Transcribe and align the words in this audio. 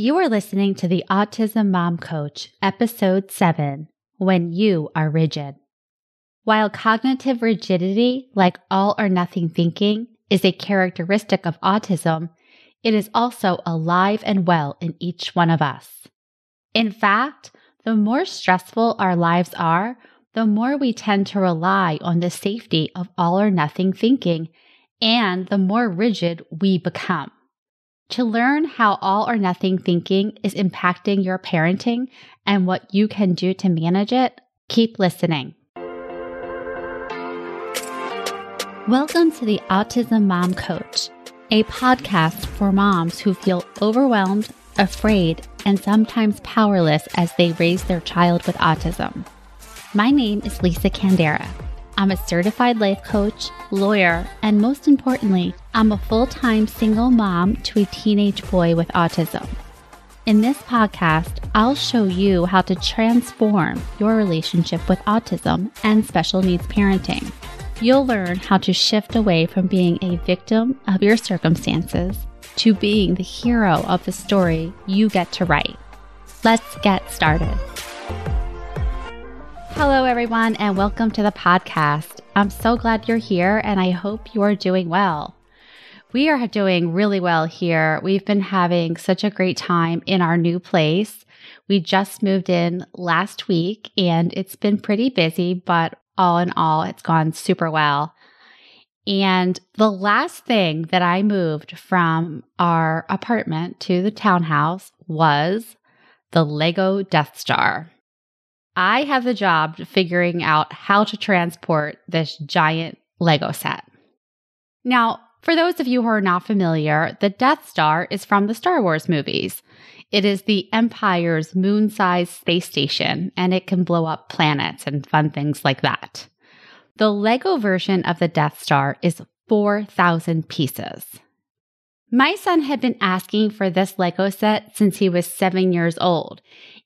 You 0.00 0.16
are 0.18 0.28
listening 0.28 0.76
to 0.76 0.86
the 0.86 1.02
Autism 1.10 1.70
Mom 1.70 1.98
Coach, 1.98 2.52
Episode 2.62 3.32
7 3.32 3.88
When 4.18 4.52
You 4.52 4.90
Are 4.94 5.10
Rigid. 5.10 5.56
While 6.44 6.70
cognitive 6.70 7.42
rigidity, 7.42 8.28
like 8.36 8.60
all 8.70 8.94
or 8.96 9.08
nothing 9.08 9.48
thinking, 9.48 10.06
is 10.30 10.44
a 10.44 10.52
characteristic 10.52 11.44
of 11.44 11.60
autism, 11.62 12.30
it 12.84 12.94
is 12.94 13.10
also 13.12 13.58
alive 13.66 14.22
and 14.24 14.46
well 14.46 14.76
in 14.80 14.94
each 15.00 15.34
one 15.34 15.50
of 15.50 15.60
us. 15.60 16.06
In 16.74 16.92
fact, 16.92 17.50
the 17.84 17.96
more 17.96 18.24
stressful 18.24 18.94
our 19.00 19.16
lives 19.16 19.52
are, 19.54 19.98
the 20.32 20.46
more 20.46 20.76
we 20.76 20.92
tend 20.92 21.26
to 21.26 21.40
rely 21.40 21.98
on 22.02 22.20
the 22.20 22.30
safety 22.30 22.92
of 22.94 23.08
all 23.18 23.40
or 23.40 23.50
nothing 23.50 23.92
thinking, 23.92 24.48
and 25.02 25.48
the 25.48 25.58
more 25.58 25.88
rigid 25.88 26.46
we 26.52 26.78
become. 26.78 27.32
To 28.12 28.24
learn 28.24 28.64
how 28.64 28.94
all 29.02 29.28
or 29.28 29.36
nothing 29.36 29.76
thinking 29.76 30.38
is 30.42 30.54
impacting 30.54 31.22
your 31.22 31.38
parenting 31.38 32.08
and 32.46 32.66
what 32.66 32.94
you 32.94 33.06
can 33.06 33.34
do 33.34 33.52
to 33.52 33.68
manage 33.68 34.14
it, 34.14 34.40
keep 34.70 34.98
listening. 34.98 35.54
Welcome 38.88 39.30
to 39.32 39.44
the 39.44 39.60
Autism 39.68 40.22
Mom 40.22 40.54
Coach, 40.54 41.10
a 41.50 41.64
podcast 41.64 42.46
for 42.46 42.72
moms 42.72 43.18
who 43.18 43.34
feel 43.34 43.62
overwhelmed, 43.82 44.48
afraid, 44.78 45.46
and 45.66 45.78
sometimes 45.78 46.40
powerless 46.40 47.06
as 47.16 47.34
they 47.36 47.52
raise 47.52 47.84
their 47.84 48.00
child 48.00 48.46
with 48.46 48.56
autism. 48.56 49.26
My 49.92 50.10
name 50.10 50.40
is 50.46 50.62
Lisa 50.62 50.88
Candera. 50.88 51.46
I'm 51.98 52.12
a 52.12 52.26
certified 52.28 52.78
life 52.78 53.02
coach, 53.02 53.50
lawyer, 53.72 54.24
and 54.40 54.60
most 54.60 54.86
importantly, 54.86 55.52
I'm 55.74 55.90
a 55.90 55.98
full 55.98 56.28
time 56.28 56.68
single 56.68 57.10
mom 57.10 57.56
to 57.56 57.82
a 57.82 57.86
teenage 57.86 58.48
boy 58.52 58.76
with 58.76 58.86
autism. 58.90 59.48
In 60.24 60.40
this 60.40 60.58
podcast, 60.58 61.44
I'll 61.56 61.74
show 61.74 62.04
you 62.04 62.44
how 62.44 62.60
to 62.62 62.76
transform 62.76 63.82
your 63.98 64.14
relationship 64.14 64.88
with 64.88 65.00
autism 65.00 65.72
and 65.82 66.06
special 66.06 66.40
needs 66.40 66.68
parenting. 66.68 67.32
You'll 67.80 68.06
learn 68.06 68.36
how 68.36 68.58
to 68.58 68.72
shift 68.72 69.16
away 69.16 69.46
from 69.46 69.66
being 69.66 69.98
a 70.00 70.18
victim 70.18 70.78
of 70.86 71.02
your 71.02 71.16
circumstances 71.16 72.16
to 72.56 72.74
being 72.74 73.16
the 73.16 73.24
hero 73.24 73.82
of 73.88 74.04
the 74.04 74.12
story 74.12 74.72
you 74.86 75.08
get 75.08 75.32
to 75.32 75.44
write. 75.46 75.76
Let's 76.44 76.76
get 76.78 77.10
started. 77.10 77.58
Hello, 79.78 80.02
everyone, 80.02 80.56
and 80.56 80.76
welcome 80.76 81.08
to 81.12 81.22
the 81.22 81.30
podcast. 81.30 82.18
I'm 82.34 82.50
so 82.50 82.76
glad 82.76 83.06
you're 83.06 83.16
here, 83.16 83.60
and 83.62 83.78
I 83.78 83.90
hope 83.90 84.34
you 84.34 84.42
are 84.42 84.56
doing 84.56 84.88
well. 84.88 85.36
We 86.12 86.28
are 86.28 86.48
doing 86.48 86.92
really 86.92 87.20
well 87.20 87.44
here. 87.44 88.00
We've 88.02 88.24
been 88.24 88.40
having 88.40 88.96
such 88.96 89.22
a 89.22 89.30
great 89.30 89.56
time 89.56 90.02
in 90.04 90.20
our 90.20 90.36
new 90.36 90.58
place. 90.58 91.24
We 91.68 91.78
just 91.78 92.24
moved 92.24 92.50
in 92.50 92.86
last 92.94 93.46
week, 93.46 93.92
and 93.96 94.32
it's 94.32 94.56
been 94.56 94.80
pretty 94.80 95.10
busy, 95.10 95.54
but 95.54 95.96
all 96.18 96.38
in 96.38 96.50
all, 96.56 96.82
it's 96.82 97.00
gone 97.00 97.32
super 97.32 97.70
well. 97.70 98.12
And 99.06 99.60
the 99.74 99.92
last 99.92 100.44
thing 100.44 100.88
that 100.90 101.02
I 101.02 101.22
moved 101.22 101.78
from 101.78 102.42
our 102.58 103.06
apartment 103.08 103.78
to 103.82 104.02
the 104.02 104.10
townhouse 104.10 104.90
was 105.06 105.76
the 106.32 106.44
Lego 106.44 107.04
Death 107.04 107.38
Star. 107.38 107.92
I 108.78 109.02
have 109.02 109.24
the 109.24 109.34
job 109.34 109.76
figuring 109.76 110.44
out 110.44 110.72
how 110.72 111.02
to 111.02 111.16
transport 111.16 111.98
this 112.06 112.36
giant 112.36 112.96
Lego 113.18 113.50
set. 113.50 113.82
Now, 114.84 115.18
for 115.42 115.56
those 115.56 115.80
of 115.80 115.88
you 115.88 116.02
who 116.02 116.06
are 116.06 116.20
not 116.20 116.46
familiar, 116.46 117.18
the 117.20 117.28
Death 117.28 117.68
Star 117.68 118.06
is 118.08 118.24
from 118.24 118.46
the 118.46 118.54
Star 118.54 118.80
Wars 118.80 119.08
movies. 119.08 119.64
It 120.12 120.24
is 120.24 120.42
the 120.42 120.72
Empire's 120.72 121.56
moon 121.56 121.90
sized 121.90 122.30
space 122.30 122.66
station, 122.66 123.32
and 123.36 123.52
it 123.52 123.66
can 123.66 123.82
blow 123.82 124.06
up 124.06 124.28
planets 124.28 124.84
and 124.86 125.04
fun 125.04 125.30
things 125.30 125.64
like 125.64 125.80
that. 125.80 126.28
The 126.98 127.12
Lego 127.12 127.56
version 127.56 128.04
of 128.04 128.20
the 128.20 128.28
Death 128.28 128.62
Star 128.62 128.96
is 129.02 129.20
4,000 129.48 130.48
pieces. 130.48 131.04
My 132.10 132.36
son 132.36 132.62
had 132.62 132.80
been 132.80 132.96
asking 133.00 133.50
for 133.50 133.68
this 133.68 133.98
Lego 133.98 134.30
set 134.30 134.76
since 134.76 134.96
he 134.98 135.08
was 135.08 135.26
seven 135.26 135.72
years 135.72 135.98
old. 135.98 136.40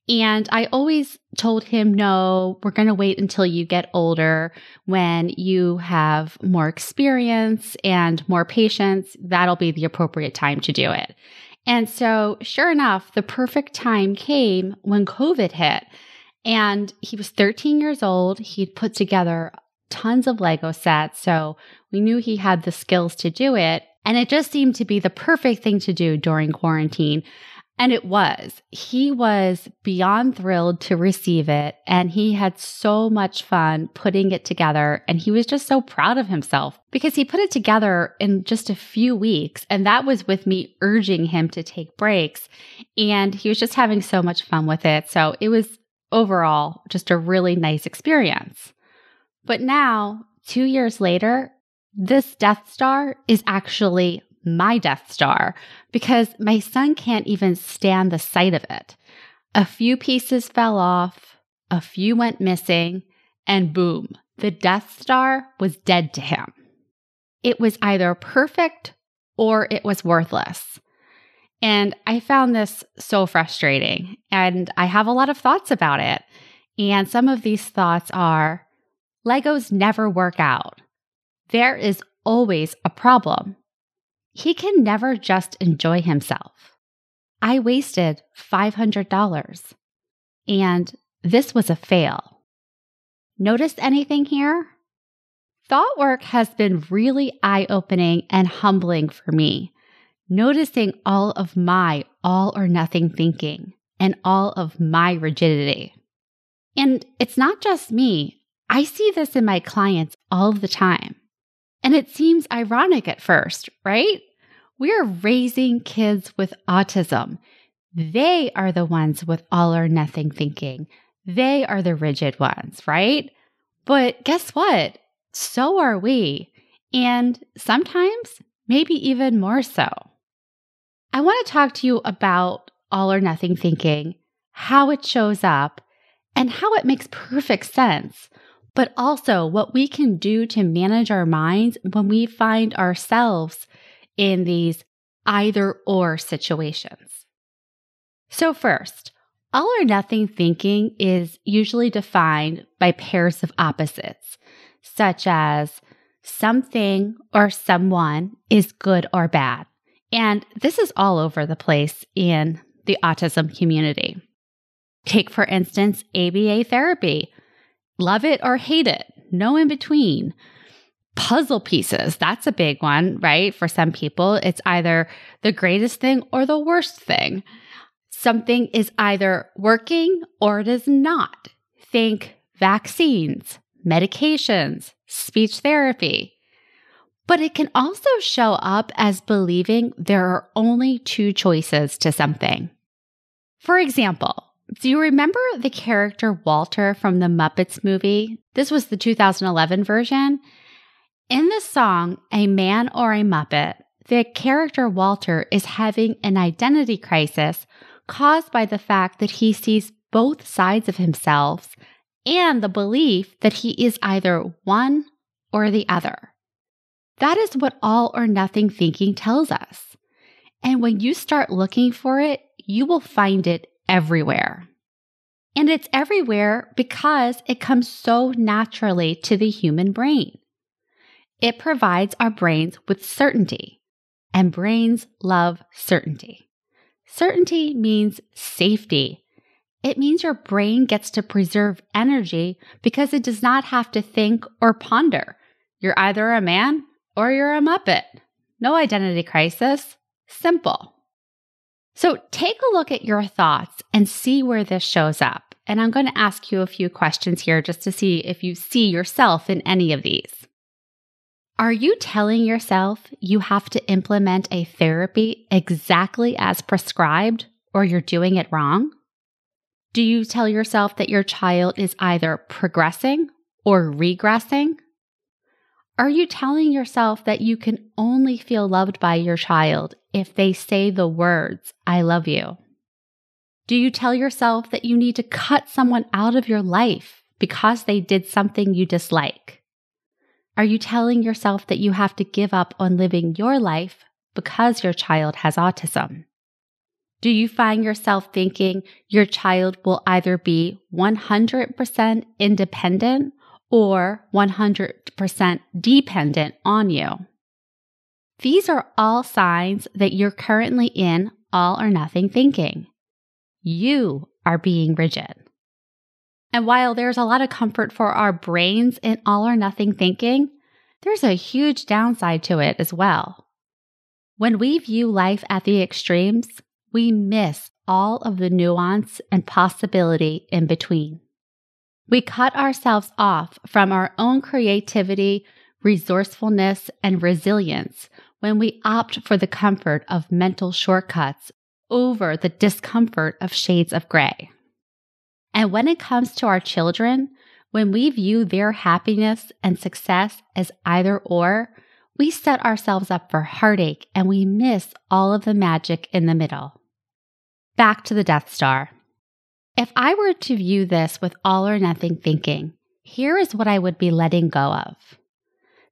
And 0.08 0.48
I 0.50 0.66
always 0.66 1.18
told 1.38 1.64
him, 1.64 1.94
no, 1.94 2.58
we're 2.62 2.72
going 2.72 2.88
to 2.88 2.94
wait 2.94 3.20
until 3.20 3.46
you 3.46 3.64
get 3.64 3.88
older 3.94 4.52
when 4.84 5.28
you 5.30 5.78
have 5.78 6.36
more 6.42 6.68
experience 6.68 7.76
and 7.84 8.28
more 8.28 8.44
patience. 8.44 9.16
That'll 9.22 9.56
be 9.56 9.70
the 9.70 9.84
appropriate 9.84 10.34
time 10.34 10.60
to 10.60 10.72
do 10.72 10.90
it. 10.90 11.14
And 11.66 11.88
so, 11.88 12.38
sure 12.40 12.72
enough, 12.72 13.12
the 13.14 13.22
perfect 13.22 13.74
time 13.74 14.16
came 14.16 14.74
when 14.82 15.06
COVID 15.06 15.52
hit. 15.52 15.84
And 16.44 16.92
he 17.00 17.16
was 17.16 17.30
13 17.30 17.80
years 17.80 18.02
old. 18.02 18.40
He'd 18.40 18.74
put 18.74 18.94
together 18.94 19.52
tons 19.88 20.26
of 20.26 20.40
Lego 20.40 20.72
sets. 20.72 21.20
So 21.20 21.56
we 21.92 22.00
knew 22.00 22.16
he 22.16 22.36
had 22.36 22.64
the 22.64 22.72
skills 22.72 23.14
to 23.16 23.30
do 23.30 23.54
it. 23.54 23.84
And 24.04 24.16
it 24.16 24.28
just 24.28 24.50
seemed 24.50 24.74
to 24.76 24.84
be 24.84 24.98
the 24.98 25.10
perfect 25.10 25.62
thing 25.62 25.78
to 25.80 25.92
do 25.92 26.16
during 26.16 26.50
quarantine. 26.50 27.22
And 27.78 27.92
it 27.92 28.04
was. 28.04 28.62
He 28.70 29.10
was 29.10 29.68
beyond 29.82 30.36
thrilled 30.36 30.80
to 30.82 30.96
receive 30.96 31.48
it. 31.48 31.74
And 31.86 32.10
he 32.10 32.34
had 32.34 32.58
so 32.58 33.10
much 33.10 33.42
fun 33.42 33.88
putting 33.94 34.30
it 34.30 34.44
together. 34.44 35.02
And 35.08 35.18
he 35.18 35.30
was 35.30 35.46
just 35.46 35.66
so 35.66 35.80
proud 35.80 36.18
of 36.18 36.28
himself 36.28 36.78
because 36.90 37.14
he 37.14 37.24
put 37.24 37.40
it 37.40 37.50
together 37.50 38.14
in 38.20 38.44
just 38.44 38.70
a 38.70 38.76
few 38.76 39.16
weeks. 39.16 39.66
And 39.68 39.86
that 39.86 40.04
was 40.04 40.26
with 40.26 40.46
me 40.46 40.76
urging 40.80 41.24
him 41.24 41.48
to 41.50 41.62
take 41.62 41.96
breaks. 41.96 42.48
And 42.96 43.34
he 43.34 43.48
was 43.48 43.58
just 43.58 43.74
having 43.74 44.02
so 44.02 44.22
much 44.22 44.42
fun 44.42 44.66
with 44.66 44.84
it. 44.84 45.10
So 45.10 45.34
it 45.40 45.48
was 45.48 45.78
overall 46.12 46.82
just 46.88 47.10
a 47.10 47.18
really 47.18 47.56
nice 47.56 47.86
experience. 47.86 48.72
But 49.44 49.60
now, 49.60 50.26
two 50.46 50.64
years 50.64 51.00
later, 51.00 51.50
this 51.94 52.36
Death 52.36 52.70
Star 52.70 53.16
is 53.26 53.42
actually 53.46 54.22
my 54.44 54.78
Death 54.78 55.10
Star 55.10 55.54
because 55.92 56.28
my 56.38 56.58
son 56.58 56.94
can't 56.94 57.26
even 57.26 57.54
stand 57.56 58.10
the 58.10 58.18
sight 58.18 58.54
of 58.54 58.64
it. 58.68 58.96
A 59.54 59.64
few 59.64 59.96
pieces 59.96 60.48
fell 60.48 60.78
off, 60.78 61.36
a 61.70 61.80
few 61.80 62.16
went 62.16 62.40
missing, 62.40 63.02
and 63.46 63.72
boom, 63.72 64.08
the 64.38 64.50
Death 64.50 65.00
Star 65.00 65.46
was 65.60 65.76
dead 65.76 66.14
to 66.14 66.20
him. 66.20 66.52
It 67.42 67.60
was 67.60 67.78
either 67.82 68.14
perfect 68.14 68.94
or 69.36 69.66
it 69.70 69.84
was 69.84 70.04
worthless. 70.04 70.80
And 71.60 71.94
I 72.06 72.18
found 72.18 72.54
this 72.54 72.82
so 72.98 73.26
frustrating, 73.26 74.16
and 74.30 74.72
I 74.76 74.86
have 74.86 75.06
a 75.06 75.12
lot 75.12 75.28
of 75.28 75.38
thoughts 75.38 75.70
about 75.70 76.00
it. 76.00 76.22
And 76.78 77.08
some 77.08 77.28
of 77.28 77.42
these 77.42 77.64
thoughts 77.64 78.10
are 78.12 78.66
Legos 79.26 79.70
never 79.70 80.10
work 80.10 80.40
out. 80.40 80.80
There 81.50 81.76
is 81.76 82.02
always 82.24 82.74
a 82.84 82.90
problem. 82.90 83.56
He 84.32 84.54
can 84.54 84.82
never 84.82 85.16
just 85.16 85.56
enjoy 85.56 86.00
himself. 86.00 86.76
I 87.40 87.58
wasted 87.58 88.22
$500 88.36 89.74
and 90.48 90.92
this 91.22 91.54
was 91.54 91.70
a 91.70 91.76
fail. 91.76 92.40
Notice 93.38 93.74
anything 93.78 94.24
here? 94.24 94.66
Thought 95.68 95.98
work 95.98 96.22
has 96.22 96.50
been 96.50 96.84
really 96.90 97.38
eye 97.42 97.66
opening 97.68 98.26
and 98.30 98.46
humbling 98.46 99.08
for 99.08 99.32
me, 99.32 99.72
noticing 100.28 100.94
all 101.06 101.30
of 101.32 101.56
my 101.56 102.04
all 102.24 102.52
or 102.56 102.68
nothing 102.68 103.10
thinking 103.10 103.72
and 103.98 104.16
all 104.24 104.50
of 104.52 104.80
my 104.80 105.12
rigidity. 105.12 105.94
And 106.76 107.04
it's 107.18 107.36
not 107.36 107.60
just 107.60 107.92
me. 107.92 108.42
I 108.68 108.84
see 108.84 109.12
this 109.14 109.36
in 109.36 109.44
my 109.44 109.60
clients 109.60 110.16
all 110.30 110.52
the 110.52 110.68
time. 110.68 111.16
And 111.82 111.94
it 111.94 112.08
seems 112.08 112.46
ironic 112.52 113.08
at 113.08 113.20
first, 113.20 113.68
right? 113.84 114.20
We're 114.78 115.04
raising 115.04 115.80
kids 115.80 116.32
with 116.36 116.54
autism. 116.68 117.38
They 117.94 118.50
are 118.52 118.72
the 118.72 118.84
ones 118.84 119.24
with 119.24 119.42
all 119.52 119.74
or 119.74 119.88
nothing 119.88 120.30
thinking. 120.30 120.86
They 121.26 121.64
are 121.64 121.82
the 121.82 121.94
rigid 121.94 122.38
ones, 122.40 122.86
right? 122.86 123.30
But 123.84 124.24
guess 124.24 124.50
what? 124.50 124.98
So 125.32 125.78
are 125.78 125.98
we. 125.98 126.52
And 126.92 127.42
sometimes, 127.56 128.42
maybe 128.68 128.94
even 128.94 129.40
more 129.40 129.62
so. 129.62 129.88
I 131.12 131.20
want 131.20 131.46
to 131.46 131.52
talk 131.52 131.74
to 131.74 131.86
you 131.86 132.00
about 132.04 132.70
all 132.90 133.12
or 133.12 133.20
nothing 133.20 133.56
thinking, 133.56 134.14
how 134.52 134.90
it 134.90 135.04
shows 135.04 135.44
up, 135.44 135.80
and 136.34 136.50
how 136.50 136.72
it 136.74 136.84
makes 136.84 137.08
perfect 137.10 137.72
sense 137.72 138.30
but 138.74 138.92
also 138.96 139.46
what 139.46 139.74
we 139.74 139.86
can 139.86 140.16
do 140.16 140.46
to 140.46 140.62
manage 140.62 141.10
our 141.10 141.26
minds 141.26 141.76
when 141.92 142.08
we 142.08 142.26
find 142.26 142.74
ourselves 142.74 143.66
in 144.16 144.44
these 144.44 144.84
either 145.26 145.76
or 145.86 146.18
situations. 146.18 147.26
So, 148.30 148.54
first, 148.54 149.12
all 149.52 149.68
or 149.80 149.84
nothing 149.84 150.26
thinking 150.26 150.94
is 150.98 151.38
usually 151.44 151.90
defined 151.90 152.66
by 152.78 152.92
pairs 152.92 153.42
of 153.42 153.52
opposites, 153.58 154.38
such 154.80 155.26
as 155.26 155.80
something 156.22 157.16
or 157.34 157.50
someone 157.50 158.32
is 158.48 158.72
good 158.72 159.06
or 159.12 159.28
bad. 159.28 159.66
And 160.10 160.46
this 160.60 160.78
is 160.78 160.92
all 160.96 161.18
over 161.18 161.46
the 161.46 161.56
place 161.56 162.04
in 162.14 162.60
the 162.86 162.98
autism 163.02 163.56
community. 163.56 164.20
Take, 165.04 165.30
for 165.30 165.44
instance, 165.44 166.04
ABA 166.14 166.64
therapy. 166.64 167.32
Love 168.02 168.24
it 168.24 168.40
or 168.42 168.56
hate 168.56 168.88
it, 168.88 169.06
no 169.30 169.56
in 169.56 169.68
between. 169.68 170.34
Puzzle 171.14 171.60
pieces, 171.60 172.16
that's 172.16 172.48
a 172.48 172.52
big 172.52 172.82
one, 172.82 173.18
right? 173.20 173.54
For 173.54 173.68
some 173.68 173.92
people, 173.92 174.34
it's 174.34 174.60
either 174.66 175.08
the 175.42 175.52
greatest 175.52 176.00
thing 176.00 176.24
or 176.32 176.44
the 176.44 176.58
worst 176.58 176.98
thing. 177.00 177.44
Something 178.10 178.66
is 178.68 178.90
either 178.98 179.46
working 179.56 180.22
or 180.40 180.58
it 180.58 180.66
is 180.66 180.88
not. 180.88 181.48
Think 181.92 182.34
vaccines, 182.56 183.60
medications, 183.86 184.94
speech 185.06 185.60
therapy. 185.60 186.32
But 187.28 187.40
it 187.40 187.54
can 187.54 187.70
also 187.72 188.10
show 188.18 188.54
up 188.54 188.90
as 188.96 189.20
believing 189.20 189.92
there 189.96 190.26
are 190.26 190.48
only 190.56 190.98
two 190.98 191.32
choices 191.32 191.96
to 191.98 192.10
something. 192.10 192.68
For 193.60 193.78
example, 193.78 194.51
do 194.80 194.88
you 194.88 195.00
remember 195.00 195.40
the 195.58 195.70
character 195.70 196.40
Walter 196.44 196.94
from 196.94 197.18
the 197.18 197.26
Muppets 197.26 197.82
movie? 197.84 198.38
This 198.54 198.70
was 198.70 198.86
the 198.86 198.96
2011 198.96 199.84
version. 199.84 200.40
In 201.28 201.48
the 201.48 201.60
song, 201.60 202.18
A 202.32 202.46
Man 202.46 202.90
or 202.94 203.12
a 203.12 203.22
Muppet, 203.22 203.74
the 204.08 204.24
character 204.24 204.88
Walter 204.88 205.46
is 205.50 205.64
having 205.64 206.16
an 206.22 206.36
identity 206.36 206.96
crisis 206.96 207.66
caused 208.06 208.50
by 208.50 208.66
the 208.66 208.78
fact 208.78 209.18
that 209.18 209.32
he 209.32 209.52
sees 209.52 209.92
both 210.10 210.46
sides 210.46 210.88
of 210.88 210.96
himself 210.96 211.74
and 212.26 212.62
the 212.62 212.68
belief 212.68 213.38
that 213.40 213.54
he 213.54 213.70
is 213.84 213.98
either 214.02 214.54
one 214.64 215.04
or 215.52 215.70
the 215.70 215.88
other. 215.88 216.34
That 217.18 217.38
is 217.38 217.56
what 217.56 217.78
all 217.82 218.10
or 218.14 218.26
nothing 218.26 218.68
thinking 218.68 219.14
tells 219.14 219.50
us. 219.50 219.96
And 220.62 220.82
when 220.82 221.00
you 221.00 221.14
start 221.14 221.50
looking 221.50 221.92
for 221.92 222.20
it, 222.20 222.40
you 222.58 222.86
will 222.86 223.00
find 223.00 223.46
it 223.46 223.66
everywhere. 223.92 224.66
And 225.54 225.68
it's 225.68 225.88
everywhere 225.92 226.72
because 226.76 227.42
it 227.46 227.60
comes 227.60 227.86
so 227.86 228.32
naturally 228.32 229.14
to 229.16 229.36
the 229.36 229.50
human 229.50 229.92
brain. 229.92 230.38
It 231.40 231.58
provides 231.58 232.14
our 232.18 232.30
brains 232.30 232.78
with 232.88 233.04
certainty, 233.04 233.82
and 234.32 234.50
brains 234.50 235.06
love 235.22 235.62
certainty. 235.74 236.48
Certainty 237.06 237.74
means 237.74 238.20
safety. 238.34 239.24
It 239.82 239.98
means 239.98 240.22
your 240.22 240.34
brain 240.34 240.86
gets 240.86 241.10
to 241.10 241.22
preserve 241.22 241.82
energy 241.94 242.58
because 242.80 243.12
it 243.12 243.22
does 243.22 243.42
not 243.42 243.64
have 243.64 243.90
to 243.90 244.00
think 244.00 244.46
or 244.62 244.72
ponder. 244.72 245.36
You're 245.80 245.98
either 245.98 246.32
a 246.32 246.40
man 246.40 246.84
or 247.14 247.30
you're 247.30 247.54
a 247.54 247.60
Muppet. 247.60 248.04
No 248.58 248.74
identity 248.74 249.22
crisis. 249.22 249.96
Simple. 250.28 250.94
So 251.94 252.18
take 252.30 252.58
a 252.60 252.74
look 252.74 252.90
at 252.90 253.04
your 253.04 253.24
thoughts 253.24 253.82
and 253.92 254.08
see 254.08 254.42
where 254.42 254.64
this 254.64 254.82
shows 254.82 255.20
up. 255.20 255.54
And 255.66 255.80
I'm 255.80 255.90
going 255.90 256.06
to 256.06 256.18
ask 256.18 256.50
you 256.50 256.60
a 256.60 256.66
few 256.66 256.88
questions 256.88 257.42
here 257.42 257.62
just 257.62 257.82
to 257.82 257.92
see 257.92 258.18
if 258.18 258.42
you 258.42 258.54
see 258.54 258.88
yourself 258.88 259.48
in 259.48 259.60
any 259.62 259.92
of 259.92 260.02
these. 260.02 260.46
Are 261.58 261.72
you 261.72 261.96
telling 261.96 262.44
yourself 262.44 263.06
you 263.20 263.38
have 263.38 263.70
to 263.70 263.86
implement 263.88 264.48
a 264.50 264.64
therapy 264.64 265.46
exactly 265.50 266.36
as 266.36 266.60
prescribed 266.60 267.46
or 267.72 267.84
you're 267.84 268.00
doing 268.00 268.36
it 268.36 268.48
wrong? 268.50 268.90
Do 269.92 270.02
you 270.02 270.24
tell 270.24 270.48
yourself 270.48 270.96
that 270.96 271.10
your 271.10 271.22
child 271.22 271.78
is 271.78 271.94
either 271.98 272.38
progressing 272.48 273.28
or 273.64 273.92
regressing? 273.92 274.74
Are 275.98 276.08
you 276.08 276.26
telling 276.26 276.72
yourself 276.72 277.24
that 277.26 277.42
you 277.42 277.56
can 277.56 277.90
only 277.98 278.38
feel 278.38 278.66
loved 278.66 278.98
by 278.98 279.16
your 279.16 279.36
child 279.36 279.94
if 280.12 280.34
they 280.34 280.52
say 280.52 280.90
the 280.90 281.06
words, 281.06 281.74
I 281.86 282.00
love 282.02 282.26
you? 282.26 282.56
Do 283.66 283.76
you 283.76 283.90
tell 283.90 284.14
yourself 284.14 284.70
that 284.70 284.84
you 284.84 284.96
need 284.96 285.16
to 285.16 285.22
cut 285.22 285.68
someone 285.68 286.06
out 286.12 286.34
of 286.34 286.48
your 286.48 286.62
life 286.62 287.22
because 287.38 287.84
they 287.84 288.00
did 288.00 288.26
something 288.26 288.74
you 288.74 288.86
dislike? 288.86 289.62
Are 290.56 290.64
you 290.64 290.78
telling 290.78 291.22
yourself 291.22 291.66
that 291.66 291.78
you 291.78 291.92
have 291.92 292.16
to 292.16 292.24
give 292.24 292.54
up 292.54 292.74
on 292.78 292.96
living 292.96 293.36
your 293.36 293.58
life 293.58 294.04
because 294.34 294.82
your 294.82 294.92
child 294.92 295.36
has 295.36 295.56
autism? 295.56 296.24
Do 297.20 297.30
you 297.30 297.48
find 297.48 297.84
yourself 297.84 298.28
thinking 298.32 298.82
your 299.08 299.26
child 299.26 299.76
will 299.84 300.02
either 300.06 300.36
be 300.38 300.80
100% 300.92 302.24
independent 302.38 303.34
or 303.72 304.24
100% 304.32 305.60
dependent 305.80 306.54
on 306.64 306.90
you. 306.90 307.08
These 308.40 308.68
are 308.68 308.86
all 308.98 309.22
signs 309.22 309.88
that 309.94 310.12
you're 310.12 310.30
currently 310.30 310.86
in 310.88 311.30
all 311.52 311.80
or 311.80 311.88
nothing 311.88 312.28
thinking. 312.28 312.86
You 313.62 314.28
are 314.44 314.58
being 314.58 314.94
rigid. 314.94 315.34
And 316.52 316.66
while 316.66 316.94
there's 316.94 317.16
a 317.16 317.24
lot 317.24 317.40
of 317.40 317.48
comfort 317.48 317.92
for 317.92 318.12
our 318.12 318.32
brains 318.32 318.98
in 319.02 319.22
all 319.24 319.46
or 319.46 319.56
nothing 319.56 319.94
thinking, 319.94 320.50
there's 321.02 321.24
a 321.24 321.34
huge 321.34 321.86
downside 321.86 322.42
to 322.44 322.58
it 322.58 322.76
as 322.78 322.92
well. 322.92 323.46
When 324.36 324.58
we 324.58 324.78
view 324.78 325.10
life 325.10 325.44
at 325.48 325.64
the 325.64 325.80
extremes, 325.80 326.48
we 326.92 327.10
miss 327.10 327.70
all 327.88 328.16
of 328.18 328.36
the 328.36 328.50
nuance 328.50 329.20
and 329.30 329.46
possibility 329.46 330.46
in 330.50 330.66
between. 330.66 331.20
We 332.12 332.20
cut 332.20 332.54
ourselves 332.54 333.10
off 333.16 333.58
from 333.66 333.90
our 333.90 334.12
own 334.18 334.42
creativity, 334.42 335.46
resourcefulness, 335.82 336.90
and 337.02 337.22
resilience 337.22 338.10
when 338.40 338.58
we 338.58 338.82
opt 338.84 339.26
for 339.26 339.38
the 339.38 339.46
comfort 339.46 340.04
of 340.08 340.30
mental 340.30 340.72
shortcuts 340.72 341.52
over 341.88 342.36
the 342.36 342.50
discomfort 342.50 343.38
of 343.40 343.54
shades 343.54 343.94
of 343.94 344.10
gray. 344.10 344.50
And 345.54 345.72
when 345.72 345.88
it 345.88 345.98
comes 345.98 346.34
to 346.34 346.46
our 346.46 346.60
children, 346.60 347.30
when 347.70 347.90
we 347.92 348.10
view 348.10 348.44
their 348.44 348.72
happiness 348.72 349.50
and 349.62 349.78
success 349.78 350.42
as 350.54 350.70
either 350.84 351.16
or, 351.20 351.70
we 352.18 352.30
set 352.30 352.62
ourselves 352.62 353.10
up 353.10 353.30
for 353.30 353.40
heartache 353.40 354.06
and 354.14 354.28
we 354.28 354.44
miss 354.44 354.92
all 355.10 355.32
of 355.32 355.46
the 355.46 355.54
magic 355.54 356.10
in 356.12 356.26
the 356.26 356.34
middle. 356.34 356.78
Back 357.76 358.04
to 358.04 358.12
the 358.12 358.22
Death 358.22 358.52
Star. 358.52 358.90
If 359.76 359.90
I 359.96 360.14
were 360.14 360.34
to 360.34 360.56
view 360.56 360.84
this 360.84 361.20
with 361.20 361.34
all 361.44 361.66
or 361.66 361.78
nothing 361.78 362.16
thinking, 362.16 362.74
here 363.02 363.38
is 363.38 363.54
what 363.54 363.66
I 363.66 363.78
would 363.78 363.98
be 363.98 364.10
letting 364.10 364.48
go 364.48 364.72
of. 364.72 364.96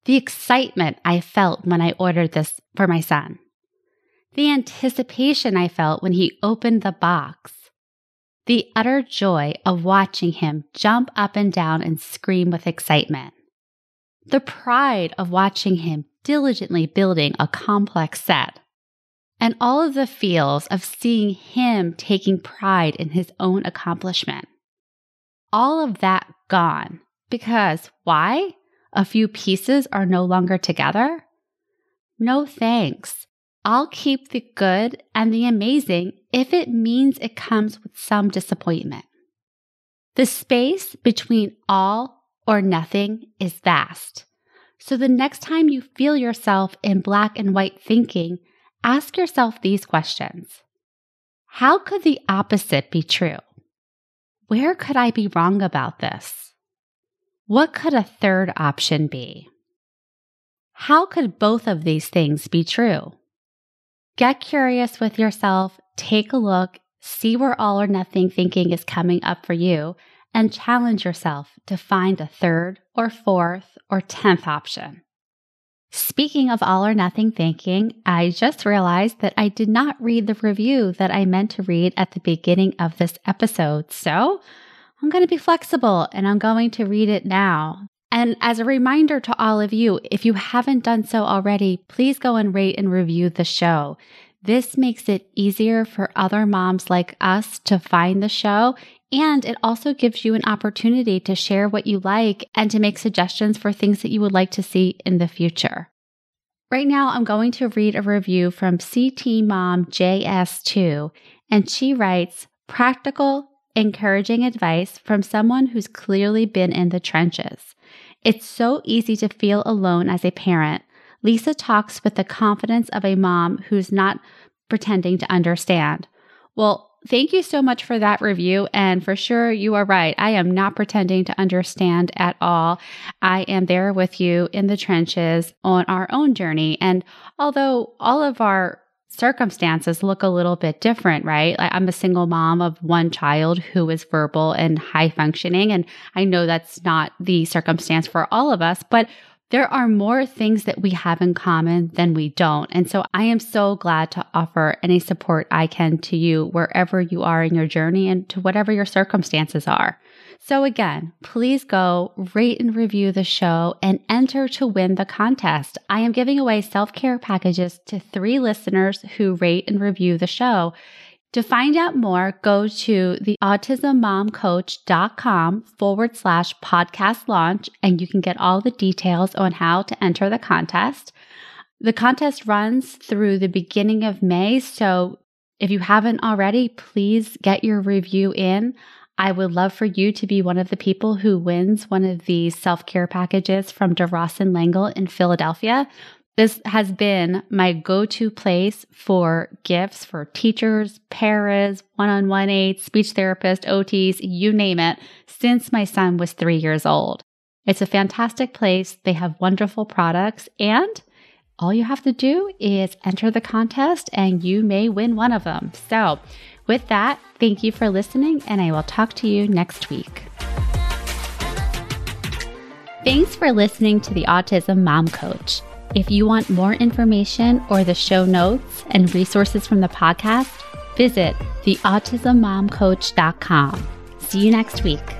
The 0.05 0.17
excitement 0.17 0.99
I 1.05 1.21
felt 1.21 1.65
when 1.65 1.81
I 1.81 1.95
ordered 1.99 2.33
this 2.33 2.61
for 2.77 2.87
my 2.87 3.01
son, 3.01 3.39
the 4.35 4.51
anticipation 4.51 5.57
I 5.57 5.69
felt 5.69 6.03
when 6.03 6.13
he 6.13 6.39
opened 6.43 6.83
the 6.83 6.93
box, 6.93 7.71
the 8.47 8.67
utter 8.77 9.03
joy 9.03 9.55
of 9.67 9.85
watching 9.85 10.33
him 10.33 10.65
jump 10.75 11.11
up 11.17 11.37
and 11.37 11.53
down 11.53 11.83
and 11.83 12.01
scream 12.01 12.51
with 12.51 12.67
excitement, 12.67 13.35
the 14.27 14.41
pride 14.41 15.15
of 15.19 15.31
watching 15.31 15.77
him 15.77 16.05
diligently 16.23 16.87
building 16.87 17.35
a 17.39 17.49
complex 17.49 18.23
set 18.23 18.61
and 19.41 19.57
all 19.61 19.81
of 19.81 19.95
the 19.95 20.07
feels 20.07 20.67
of 20.67 20.85
seeing 20.85 21.31
him 21.31 21.95
taking 21.95 22.39
pride 22.39 22.95
in 22.97 23.11
his 23.11 23.33
own 23.41 23.65
accomplishment. 23.65 24.47
All 25.53 25.83
of 25.83 25.99
that 25.99 26.27
gone 26.49 27.01
because 27.31 27.91
why? 28.05 28.51
A 28.93 29.05
few 29.05 29.29
pieces 29.29 29.87
are 29.93 30.05
no 30.05 30.25
longer 30.25 30.59
together? 30.59 31.25
No 32.19 32.45
thanks. 32.45 33.27
I'll 33.65 33.87
keep 33.87 34.31
the 34.31 34.45
good 34.55 35.03
and 35.15 35.33
the 35.33 35.47
amazing 35.47 36.13
if 36.33 36.53
it 36.53 36.69
means 36.69 37.19
it 37.19 37.37
comes 37.37 37.83
with 37.83 37.97
some 37.97 38.29
disappointment. 38.29 39.05
The 40.17 40.27
space 40.27 40.97
between 40.97 41.57
all 41.69 42.25
or 42.47 42.61
nothing 42.61 43.27
is 43.39 43.53
vast. 43.55 44.25
So 44.79 44.97
the 44.97 45.09
next 45.09 45.41
time 45.41 45.69
you 45.69 45.83
feel 45.83 46.17
yourself 46.17 46.75
in 46.83 47.01
black 47.01 47.39
and 47.39 47.55
white 47.55 47.81
thinking, 47.81 48.39
ask 48.83 49.17
yourself 49.17 49.61
these 49.61 49.85
questions 49.85 50.63
How 51.47 51.79
could 51.79 52.03
the 52.03 52.21
opposite 52.29 52.91
be 52.91 53.03
true? 53.03 53.39
Where 54.47 54.75
could 54.75 54.97
I 54.97 55.11
be 55.11 55.29
wrong 55.29 55.63
about 55.63 56.01
this? 56.01 56.55
What 57.47 57.73
could 57.73 57.95
a 57.95 58.03
third 58.03 58.53
option 58.57 59.07
be? 59.07 59.49
How 60.73 61.05
could 61.05 61.39
both 61.39 61.67
of 61.67 61.85
these 61.85 62.09
things 62.09 62.49
be 62.49 62.65
true? 62.65 63.13
Get 64.17 64.41
curious 64.41 65.01
with 65.01 65.19
yourself, 65.19 65.79
take 65.97 66.33
a 66.33 66.37
look, 66.37 66.79
see 67.01 67.37
where 67.37 67.61
all 67.61 67.81
or 67.81 67.87
nothing 67.87 68.31
thinking 68.31 68.71
is 68.73 68.85
coming 68.85 69.23
up 69.23 69.45
for 69.45 69.53
you, 69.53 69.97
and 70.33 70.53
challenge 70.53 71.05
yourself 71.05 71.51
to 71.67 71.77
find 71.77 72.21
a 72.21 72.27
third 72.27 72.81
or 72.95 73.11
fourth 73.11 73.77
or 73.91 74.01
tenth 74.01 74.47
option. 74.47 75.03
Speaking 75.93 76.51
of 76.51 76.63
all 76.63 76.87
or 76.87 76.95
nothing 76.95 77.33
thinking, 77.33 77.95
I 78.07 78.31
just 78.31 78.65
realized 78.65 79.21
that 79.21 79.35
I 79.37 79.49
did 79.49 79.69
not 79.69 80.01
read 80.01 80.27
the 80.27 80.35
review 80.35 80.93
that 80.93 81.11
I 81.11 81.25
meant 81.25 81.51
to 81.53 81.63
read 81.63 81.95
at 81.97 82.13
the 82.13 82.21
beginning 82.21 82.75
of 82.79 82.97
this 82.97 83.15
episode. 83.27 83.91
So 83.91 84.41
I'm 85.03 85.11
going 85.11 85.25
to 85.25 85.29
be 85.29 85.37
flexible 85.37 86.09
and 86.13 86.29
I'm 86.29 86.39
going 86.39 86.71
to 86.73 86.85
read 86.85 87.09
it 87.09 87.27
now. 87.27 87.89
And 88.13 88.37
as 88.41 88.59
a 88.59 88.65
reminder 88.65 89.19
to 89.21 89.39
all 89.39 89.61
of 89.61 89.73
you, 89.73 90.01
if 90.11 90.25
you 90.25 90.35
haven't 90.35 90.85
done 90.85 91.05
so 91.05 91.23
already, 91.23 91.85
please 91.89 92.19
go 92.19 92.37
and 92.37 92.55
rate 92.55 92.77
and 92.79 92.91
review 92.91 93.31
the 93.31 93.45
show. 93.45 93.99
This 94.43 94.77
makes 94.77 95.09
it 95.09 95.29
easier 95.35 95.85
for 95.85 96.11
other 96.17 96.47
moms 96.47 96.89
like 96.89 97.17
us 97.21 97.59
to 97.61 97.79
find 97.79 98.23
the 98.23 98.29
show. 98.29 98.75
And 99.13 99.45
it 99.45 99.57
also 99.63 99.93
gives 99.93 100.25
you 100.25 100.35
an 100.35 100.45
opportunity 100.45 101.19
to 101.21 101.35
share 101.35 101.69
what 101.69 101.87
you 101.87 102.01
like 102.01 102.49
and 102.55 102.71
to 102.71 102.79
make 102.79 102.99
suggestions 102.99 103.59
for 103.59 103.73
things 103.73 104.03
that 104.03 104.11
you 104.11 104.21
would 104.21 104.33
like 104.33 104.51
to 104.53 104.63
see 104.63 104.99
in 105.05 105.19
the 105.19 105.27
future. 105.29 105.89
Right 106.71 106.87
now, 106.87 107.09
I'm 107.09 107.25
going 107.25 107.51
to 107.53 107.69
read 107.69 107.97
a 107.97 108.03
review 108.03 108.53
from 108.53 108.79
CT 108.79 109.43
Mom 109.45 109.87
JS2, 109.87 111.11
and 111.51 111.69
she 111.69 111.93
writes 111.93 112.47
practical, 112.69 113.49
encouraging 113.75 114.45
advice 114.45 114.99
from 114.99 115.23
someone 115.23 115.67
who's 115.67 115.89
clearly 115.89 116.47
been 116.47 116.71
in 116.71 116.91
the 116.91 117.01
trenches. 117.01 117.75
It's 118.23 118.47
so 118.47 118.81
easy 118.85 119.17
to 119.17 119.29
feel 119.29 119.65
alone 119.67 120.09
as 120.09 120.25
a 120.25 120.31
parent. 120.31 120.83
Lisa 121.25 121.55
talks 121.55 122.05
with 122.05 122.15
the 122.15 122.25
confidence 122.25 122.89
of 122.91 123.05
a 123.05 123.17
mom 123.17 123.59
who's 123.69 123.91
not 123.91 124.21
pretending 124.69 125.19
to 125.19 125.33
understand. 125.33 126.07
Well, 126.55 126.90
thank 127.09 127.33
you 127.33 127.43
so 127.43 127.63
much 127.63 127.85
for 127.85 127.99
that 127.99 128.21
review. 128.21 128.69
And 128.73 129.05
for 129.05 129.17
sure, 129.17 129.51
you 129.51 129.75
are 129.75 129.85
right. 129.85 130.15
I 130.19 130.31
am 130.31 130.51
not 130.51 130.77
pretending 130.77 131.25
to 131.27 131.41
understand 131.41 132.13
at 132.17 132.37
all. 132.41 132.81
I 133.23 133.43
am 133.43 133.67
there 133.67 133.93
with 133.93 134.21
you 134.21 134.49
in 134.53 134.67
the 134.67 134.77
trenches 134.77 135.55
on 135.65 135.85
our 135.87 136.07
own 136.11 136.35
journey. 136.35 136.79
And 136.81 137.05
although 137.39 137.95
all 137.99 138.23
of 138.23 138.41
our 138.41 138.81
circumstances 139.09 140.03
look 140.03 140.23
a 140.23 140.29
little 140.29 140.57
bit 140.57 140.81
different, 140.81 141.25
right? 141.25 141.57
I'm 141.59 141.89
a 141.89 141.93
single 141.93 142.27
mom 142.27 142.63
of 142.63 142.79
one 142.83 143.11
child 143.11 143.59
who 143.59 143.91
is 143.91 144.05
verbal 144.05 144.53
and 144.53 144.79
high 144.79 145.11
functioning. 145.11 145.73
And 145.73 145.85
I 146.15 146.25
know 146.25 146.47
that's 146.47 146.83
not 146.85 147.13
the 147.19 147.45
circumstance 147.45 148.07
for 148.07 148.29
all 148.33 148.53
of 148.53 148.63
us, 148.63 148.83
but 148.89 149.09
there 149.51 149.73
are 149.73 149.89
more 149.89 150.25
things 150.25 150.65
that 150.65 150.81
we 150.81 150.91
have 150.91 151.21
in 151.21 151.35
common 151.35 151.91
than 151.95 152.15
we 152.15 152.31
don't. 152.31 152.71
And 152.73 152.89
so 152.89 153.05
I 153.13 153.25
am 153.25 153.41
so 153.41 153.77
glad 153.77 154.11
to 154.13 154.27
offer 154.33 154.77
any 154.83 154.99
support 154.99 155.49
I 155.51 155.67
can 155.67 155.99
to 155.99 156.17
you 156.17 156.47
wherever 156.47 157.01
you 157.01 157.23
are 157.23 157.43
in 157.43 157.55
your 157.55 157.67
journey 157.67 158.09
and 158.09 158.29
to 158.31 158.41
whatever 158.41 158.73
your 158.73 158.87
circumstances 158.87 159.67
are. 159.67 159.99
So 160.39 160.65
again, 160.65 161.13
please 161.23 161.65
go 161.65 162.13
rate 162.35 162.61
and 162.61 162.75
review 162.75 163.13
the 163.13 163.25
show 163.25 163.75
and 163.83 164.01
enter 164.09 164.49
to 164.49 164.67
win 164.67 164.95
the 164.95 165.05
contest. 165.05 165.77
I 165.91 166.01
am 166.01 166.13
giving 166.13 166.39
away 166.39 166.63
self 166.63 166.93
care 166.93 167.19
packages 167.19 167.79
to 167.87 168.01
three 168.01 168.39
listeners 168.39 169.03
who 169.17 169.35
rate 169.35 169.65
and 169.69 169.81
review 169.81 170.17
the 170.17 170.27
show. 170.27 170.73
To 171.35 171.45
find 171.45 171.77
out 171.77 171.95
more, 171.95 172.37
go 172.43 172.67
to 172.67 173.17
the 173.21 173.37
autismmomcoach.com 173.41 175.63
forward 175.79 176.17
slash 176.17 176.59
podcast 176.59 177.29
launch 177.29 177.71
and 177.85 178.01
you 178.01 178.09
can 178.09 178.21
get 178.21 178.41
all 178.41 178.61
the 178.61 178.73
details 178.73 179.37
on 179.37 179.53
how 179.53 179.83
to 179.83 180.05
enter 180.05 180.29
the 180.29 180.41
contest. 180.41 181.13
The 181.81 181.93
contest 181.93 182.47
runs 182.47 182.97
through 182.97 183.39
the 183.39 183.49
beginning 183.49 184.03
of 184.03 184.23
May. 184.23 184.59
So 184.59 185.21
if 185.61 185.71
you 185.71 185.79
haven't 185.79 186.25
already, 186.25 186.69
please 186.69 187.37
get 187.43 187.63
your 187.63 187.81
review 187.81 188.33
in. 188.33 188.75
I 189.17 189.31
would 189.33 189.53
love 189.53 189.73
for 189.73 189.85
you 189.85 190.13
to 190.13 190.27
be 190.27 190.43
one 190.43 190.59
of 190.59 190.71
the 190.71 190.77
people 190.77 191.17
who 191.17 191.39
wins 191.39 191.91
one 191.91 192.05
of 192.05 192.25
these 192.25 192.59
self 192.59 192.87
care 192.87 193.07
packages 193.07 193.71
from 193.71 193.95
Duross 193.95 194.41
and 194.41 194.53
Langel 194.55 194.93
in 194.97 195.07
Philadelphia. 195.07 195.87
This 196.41 196.59
has 196.65 196.91
been 196.91 197.43
my 197.51 197.75
go 197.75 198.07
to 198.07 198.31
place 198.31 198.87
for 198.95 199.51
gifts 199.63 200.07
for 200.07 200.25
teachers, 200.25 200.99
paras, 201.11 201.83
one 201.97 202.09
on 202.09 202.29
one 202.29 202.49
aides, 202.49 202.83
speech 202.83 203.13
therapists, 203.13 203.69
OTs, 203.69 204.21
you 204.23 204.51
name 204.51 204.81
it, 204.81 204.99
since 205.27 205.71
my 205.71 205.85
son 205.85 206.17
was 206.17 206.33
three 206.33 206.57
years 206.57 206.87
old. 206.87 207.21
It's 207.67 207.83
a 207.83 207.87
fantastic 207.87 208.55
place. 208.55 208.97
They 209.05 209.13
have 209.13 209.39
wonderful 209.39 209.85
products, 209.85 210.49
and 210.59 211.03
all 211.59 211.75
you 211.75 211.85
have 211.85 212.03
to 212.05 212.13
do 212.13 212.51
is 212.59 212.97
enter 213.05 213.31
the 213.31 213.43
contest 213.43 214.09
and 214.15 214.43
you 214.43 214.63
may 214.63 214.89
win 214.89 215.17
one 215.17 215.33
of 215.33 215.45
them. 215.45 215.73
So, 215.91 216.21
with 216.67 216.89
that, 216.89 217.21
thank 217.39 217.63
you 217.63 217.71
for 217.71 217.91
listening, 217.91 218.43
and 218.47 218.63
I 218.63 218.73
will 218.73 218.85
talk 218.85 219.13
to 219.17 219.29
you 219.29 219.47
next 219.47 219.91
week. 219.91 220.23
Thanks 223.05 223.37
for 223.37 223.53
listening 223.53 224.01
to 224.01 224.15
the 224.15 224.25
Autism 224.25 224.79
Mom 224.79 225.07
Coach. 225.09 225.61
If 225.95 226.11
you 226.11 226.27
want 226.27 226.51
more 226.51 226.75
information 226.75 227.63
or 227.69 227.83
the 227.83 227.95
show 227.95 228.25
notes 228.25 228.85
and 228.91 229.13
resources 229.15 229.67
from 229.67 229.81
the 229.81 229.89
podcast, 229.89 230.63
visit 230.97 231.35
theautismmomcoach.com. 231.65 233.89
See 234.19 234.47
you 234.47 234.53
next 234.53 234.85
week. 234.85 235.20